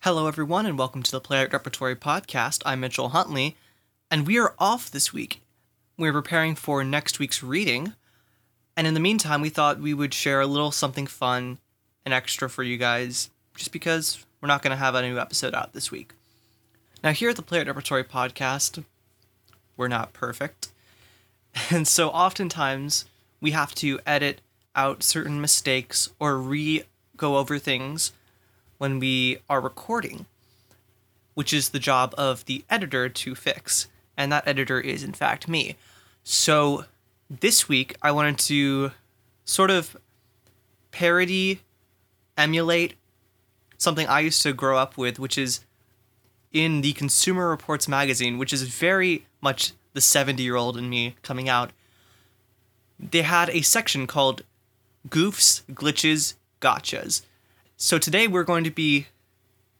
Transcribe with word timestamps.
Hello, 0.00 0.26
everyone, 0.26 0.66
and 0.66 0.76
welcome 0.76 1.04
to 1.04 1.12
the 1.12 1.20
Playwright 1.20 1.52
Repertory 1.52 1.94
Podcast. 1.94 2.60
I'm 2.66 2.80
Mitchell 2.80 3.10
Huntley, 3.10 3.56
and 4.10 4.26
we 4.26 4.36
are 4.40 4.56
off 4.58 4.90
this 4.90 5.12
week. 5.12 5.40
We're 5.96 6.12
preparing 6.12 6.56
for 6.56 6.82
next 6.82 7.20
week's 7.20 7.40
reading, 7.40 7.92
and 8.76 8.88
in 8.88 8.94
the 8.94 9.00
meantime, 9.00 9.40
we 9.40 9.48
thought 9.48 9.78
we 9.78 9.94
would 9.94 10.12
share 10.12 10.40
a 10.40 10.46
little 10.48 10.72
something 10.72 11.06
fun 11.06 11.58
and 12.04 12.12
extra 12.12 12.50
for 12.50 12.64
you 12.64 12.76
guys, 12.76 13.30
just 13.54 13.70
because 13.70 14.26
we're 14.40 14.48
not 14.48 14.62
going 14.62 14.72
to 14.72 14.76
have 14.76 14.96
a 14.96 15.02
new 15.02 15.20
episode 15.20 15.54
out 15.54 15.72
this 15.72 15.92
week. 15.92 16.14
Now, 17.04 17.12
here 17.12 17.30
at 17.30 17.36
the 17.36 17.42
Playwright 17.42 17.68
Repertory 17.68 18.02
Podcast, 18.02 18.82
we're 19.76 19.86
not 19.86 20.12
perfect, 20.12 20.72
and 21.70 21.86
so 21.86 22.08
oftentimes 22.08 23.04
we 23.40 23.52
have 23.52 23.72
to 23.76 24.00
edit 24.04 24.40
out 24.78 25.02
certain 25.02 25.40
mistakes 25.40 26.08
or 26.20 26.38
re 26.38 26.84
go 27.16 27.36
over 27.36 27.58
things 27.58 28.12
when 28.78 29.00
we 29.00 29.38
are 29.50 29.60
recording, 29.60 30.26
which 31.34 31.52
is 31.52 31.70
the 31.70 31.80
job 31.80 32.14
of 32.16 32.44
the 32.44 32.64
editor 32.70 33.08
to 33.08 33.34
fix. 33.34 33.88
And 34.16 34.30
that 34.32 34.46
editor 34.46 34.80
is, 34.80 35.02
in 35.02 35.12
fact, 35.12 35.48
me. 35.48 35.76
So 36.22 36.84
this 37.28 37.68
week, 37.68 37.96
I 38.02 38.12
wanted 38.12 38.38
to 38.38 38.92
sort 39.44 39.70
of 39.70 39.96
parody, 40.92 41.60
emulate 42.36 42.94
something 43.78 44.06
I 44.06 44.20
used 44.20 44.42
to 44.42 44.52
grow 44.52 44.78
up 44.78 44.96
with, 44.96 45.18
which 45.18 45.36
is 45.36 45.60
in 46.52 46.82
the 46.82 46.92
Consumer 46.92 47.48
Reports 47.48 47.88
magazine, 47.88 48.38
which 48.38 48.52
is 48.52 48.62
very 48.62 49.26
much 49.40 49.72
the 49.92 50.00
70 50.00 50.42
year 50.42 50.56
old 50.56 50.76
in 50.76 50.88
me 50.88 51.16
coming 51.22 51.48
out. 51.48 51.72
They 52.98 53.22
had 53.22 53.50
a 53.50 53.62
section 53.62 54.06
called 54.06 54.42
Goofs, 55.06 55.62
Glitches, 55.70 56.34
Gotchas. 56.60 57.22
So 57.76 57.98
today 57.98 58.26
we're 58.26 58.44
going 58.44 58.64
to 58.64 58.70
be 58.70 59.06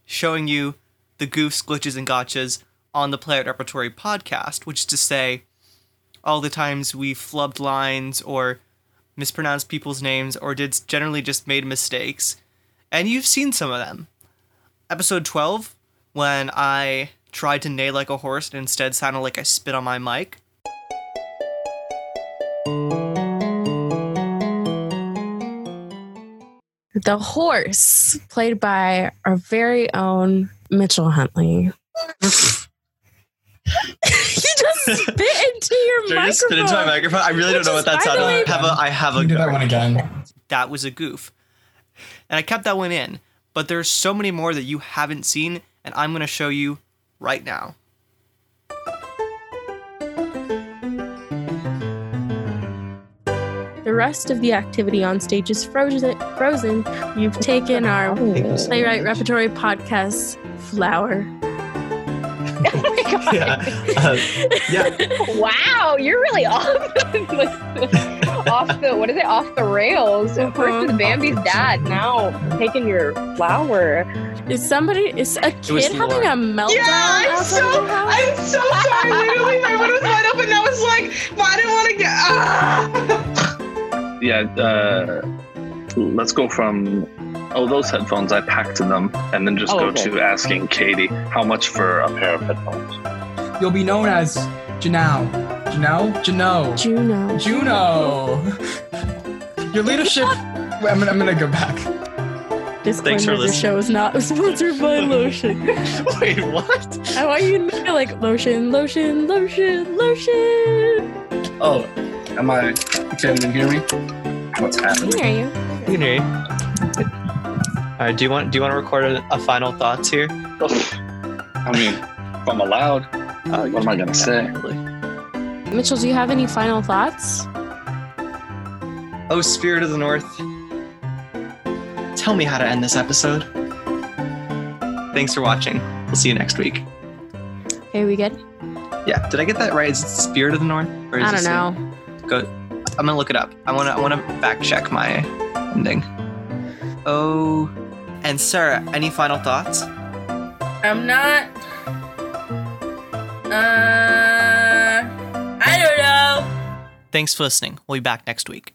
showing 0.07 0.47
you 0.47 0.75
the 1.19 1.27
goofs, 1.27 1.65
glitches, 1.65 1.97
and 1.97 2.07
gotchas 2.07 2.63
on 2.95 3.11
the 3.11 3.19
Playwright 3.19 3.47
Repertory 3.47 3.91
podcast, 3.91 4.67
which 4.67 4.81
is 4.81 4.87
to 4.87 4.97
say, 4.97 5.43
all 6.25 6.41
the 6.41 6.51
times 6.51 6.95
we 6.95 7.15
flubbed 7.15 7.61
lines 7.61 8.23
or 8.23 8.61
mispronounced 9.17 9.69
people's 9.69 10.03
names 10.03 10.37
or 10.37 10.55
did 10.55 10.81
generally 10.87 11.23
just 11.23 11.47
made 11.47 11.67
mistakes. 11.67 12.37
And 12.93 13.09
you've 13.09 13.27
seen 13.27 13.53
some 13.53 13.71
of 13.71 13.79
them. 13.79 14.07
Episode 14.89 15.25
12, 15.25 15.75
when 16.13 16.51
I 16.55 17.11
tried 17.33 17.63
to 17.63 17.69
neigh 17.69 17.91
like 17.91 18.11
a 18.11 18.19
horse 18.19 18.51
and 18.51 18.59
instead 18.59 18.95
sounded 18.95 19.21
like 19.21 19.39
I 19.39 19.43
spit 19.43 19.75
on 19.75 19.85
my 19.85 19.99
mic. 19.99 20.39
The 27.05 27.19
horse, 27.19 28.19
played 28.29 28.61
by 28.61 29.13
our 29.25 29.37
very 29.37 29.93
own 29.95 30.51
Mitchell 30.71 31.11
Huntley. 31.11 31.73
you 32.23 32.31
just 34.05 34.87
spit 34.87 35.21
into 35.21 35.77
your 35.77 36.01
Did 36.07 36.15
microphone. 36.15 36.27
just 36.27 36.41
spit 36.41 36.59
into 36.59 36.73
my 36.73 36.87
microphone? 36.87 37.21
I 37.21 37.31
really 37.31 37.53
don't 37.53 37.67
know 37.67 37.77
is, 37.77 37.85
what 37.85 37.87
that 37.87 38.03
sounded 38.03 38.25
like. 38.25 38.49
I 38.49 38.53
have 38.53 38.65
a, 38.65 38.81
I 38.81 38.89
have 38.91 39.17
a 39.17 39.25
do 39.25 39.35
that 39.37 39.51
one 39.51 39.63
again. 39.63 40.25
that 40.49 40.71
was 40.71 40.85
a 40.85 40.91
goof. 40.91 41.33
And 42.31 42.37
I 42.37 42.43
kept 42.43 42.65
that 42.65 42.77
one 42.77 42.93
in. 42.93 43.21
But 43.55 43.69
there's 43.69 43.91
so 43.91 44.15
many 44.15 44.31
more 44.31 44.55
that 44.55 44.63
you 44.63 44.79
haven't 44.79 45.25
seen, 45.27 45.63
and 45.85 45.95
I'm 45.95 46.13
going 46.13 46.21
to 46.21 46.27
show 46.27 46.49
you 46.49 46.79
right 47.19 47.45
now. 47.45 47.75
The 53.89 53.95
rest 53.95 54.29
of 54.31 54.43
the 54.43 54.53
activity 54.53 55.03
on 55.03 55.19
stage 55.19 55.51
is 55.51 55.65
frozen. 55.65 56.15
Frozen. 56.37 56.85
You've 57.17 57.41
taken 57.41 57.87
our 57.87 58.15
playwright 58.15 59.03
repertory 59.03 59.49
podcast 59.49 60.37
flower. 60.59 61.27
Oh 62.61 62.83
my 62.85 63.03
god! 63.11 63.35
Yeah. 63.35 63.65
Uh, 63.97 64.19
yeah. 64.71 65.41
Wow, 65.41 65.97
you're 65.99 66.21
really 66.21 66.45
off, 66.45 66.67
off 68.47 68.81
the 68.83 68.95
what 68.95 69.09
is 69.09 69.17
it? 69.17 69.25
Off 69.25 69.55
the 69.55 69.65
rails. 69.65 70.37
Uh-huh. 70.37 70.51
First 70.51 70.91
is 70.91 70.99
Bambi's 70.99 71.37
dad, 71.43 71.81
now 71.85 72.31
taking 72.59 72.87
your 72.87 73.15
flower. 73.37 74.05
Is 74.51 74.69
somebody? 74.69 75.19
Is 75.19 75.39
a 75.39 75.51
kid 75.51 75.93
having 75.95 76.25
a 76.25 76.37
meltdown? 76.37 76.75
Yeah, 76.75 77.37
I'm 77.39 77.43
so. 77.43 77.87
I'm 77.89 78.37
so 78.37 78.61
sorry. 78.61 79.13
Literally, 79.13 79.63
my 79.63 79.77
window 79.77 79.95
was 79.95 80.03
wide 80.03 80.27
open, 80.27 80.45
and 80.45 80.55
I 80.55 80.61
was 80.61 80.83
like, 80.83 81.37
but 81.37 81.47
I 81.47 81.57
didn't 81.57 81.73
want 81.73 81.89
to 81.89 81.97
get. 81.97 82.09
Ah! 82.11 82.78
Yeah, 84.29 84.41
uh, 84.69 85.23
let's 85.97 86.33
go 86.33 86.49
from 86.49 87.07
oh 87.55 87.67
those 87.67 87.91
headphones. 87.91 88.31
I 88.33 88.41
packed 88.41 88.79
them, 88.79 89.11
and 89.33 89.47
then 89.47 89.57
just 89.57 89.73
Oh, 89.75 89.79
go 89.79 89.87
okay. 89.89 90.05
to 90.11 90.21
asking 90.21 90.69
Katie 90.69 91.09
how 91.35 91.43
much 91.45 91.69
for 91.69 92.01
a 92.01 92.09
pair 92.19 92.35
of 92.35 92.43
headphones. 92.43 92.93
You'll 93.61 93.71
be 93.83 93.85
known 93.85 94.07
as 94.07 94.37
Janelle. 94.83 95.27
Janelle? 95.75 96.13
Janelle. 96.25 96.77
Juno. 96.83 97.39
Juno. 97.39 98.43
Your 99.75 99.85
leadership. 99.85 100.29
I'm 100.29 100.99
gonna, 101.01 101.11
I'm 101.11 101.19
gonna 101.19 101.35
go 101.35 101.49
back. 101.49 101.75
Disclaimer: 102.85 103.19
for 103.19 103.33
The 103.33 103.37
listening. 103.37 103.61
show 103.61 103.77
is 103.77 103.91
not 103.91 104.21
sponsored 104.29 104.79
by 104.79 105.01
lotion. 105.01 105.67
Wait, 106.21 106.41
what? 106.55 106.89
I 107.19 107.27
want 107.27 107.43
you 107.43 107.59
to 107.59 107.65
make 107.65 107.75
it 107.75 107.93
like 107.93 108.21
lotion, 108.21 108.71
lotion, 108.73 109.27
lotion, 109.27 109.97
lotion. 109.97 111.13
Oh, 111.61 111.83
am 112.39 112.49
I? 112.51 112.73
You 113.11 113.17
can't 113.17 113.45
even 113.45 113.53
hear 113.53 113.69
me. 113.69 113.79
What's 114.59 114.79
I 114.79 114.89
happening? 114.89 115.11
can 115.13 115.25
hear 115.25 115.45
you. 115.45 115.47
You 115.81 115.99
can 115.99 116.01
hear 116.01 116.15
you. 116.15 116.23
All 117.99 118.05
right, 118.07 118.17
do 118.17 118.25
you 118.25 118.31
want 118.31 118.53
do 118.53 118.57
you 118.59 118.63
want 118.63 118.73
to 118.73 118.77
record 118.77 119.05
a, 119.05 119.25
a 119.35 119.39
final 119.39 119.73
thoughts 119.73 120.09
here? 120.11 120.29
I 120.31 121.71
mean, 121.73 121.95
if 121.95 122.49
I'm 122.49 122.61
allowed, 122.61 123.07
Oh, 123.51 123.69
what 123.71 123.83
am 123.83 123.89
I 123.89 123.97
gonna 123.97 124.15
say? 124.15 124.49
Mitchell, 125.75 125.97
do 125.97 126.07
you 126.07 126.15
have 126.15 126.31
any 126.31 126.47
final 126.47 126.81
thoughts? 126.83 127.45
Oh, 129.31 129.41
Spirit 129.43 129.83
of 129.83 129.91
the 129.91 129.99
North. 129.99 130.25
Tell 132.17 132.35
me 132.35 132.45
how 132.45 132.59
to 132.59 132.67
end 132.67 132.83
this 132.85 132.95
episode. 132.97 133.43
Thanks 135.15 135.35
for 135.35 135.41
watching. 135.41 135.81
We'll 136.07 136.15
see 136.17 136.29
you 136.29 136.35
next 136.35 136.59
week. 136.59 136.83
Hey, 137.93 138.05
we 138.05 138.17
good? 138.17 138.39
Yeah, 139.07 139.27
did 139.31 139.41
I 139.41 139.45
get 139.45 139.59
that 139.59 139.73
right? 139.73 139.91
Is 139.91 140.03
it 140.05 140.09
Spirit 140.09 140.55
of 140.55 140.61
the 140.61 140.67
North? 140.67 140.89
Or 141.13 141.19
is 141.19 141.25
I 141.25 141.31
don't 141.33 141.75
it? 141.77 142.21
know. 142.21 142.29
Go. 142.29 142.55
I'm 142.99 143.07
gonna 143.07 143.17
look 143.17 143.31
it 143.31 143.37
up. 143.37 143.55
I 143.65 143.73
wanna 143.73 143.91
I 143.91 144.01
wanna 144.01 144.19
fact 144.41 144.63
check 144.63 144.91
my 144.91 145.25
ending. 145.73 146.03
Oh, 147.07 147.71
and 148.25 148.41
Sarah, 148.41 148.85
any 148.93 149.09
final 149.09 149.39
thoughts? 149.39 149.83
I'm 150.83 151.07
not. 151.07 151.47
Uh, 153.47 155.05
I 155.61 155.79
don't 155.83 155.99
know. 155.99 156.45
Thanks 157.13 157.35
for 157.35 157.45
listening. 157.45 157.79
We'll 157.87 157.97
be 157.97 158.01
back 158.01 158.27
next 158.27 158.49
week. 158.49 158.75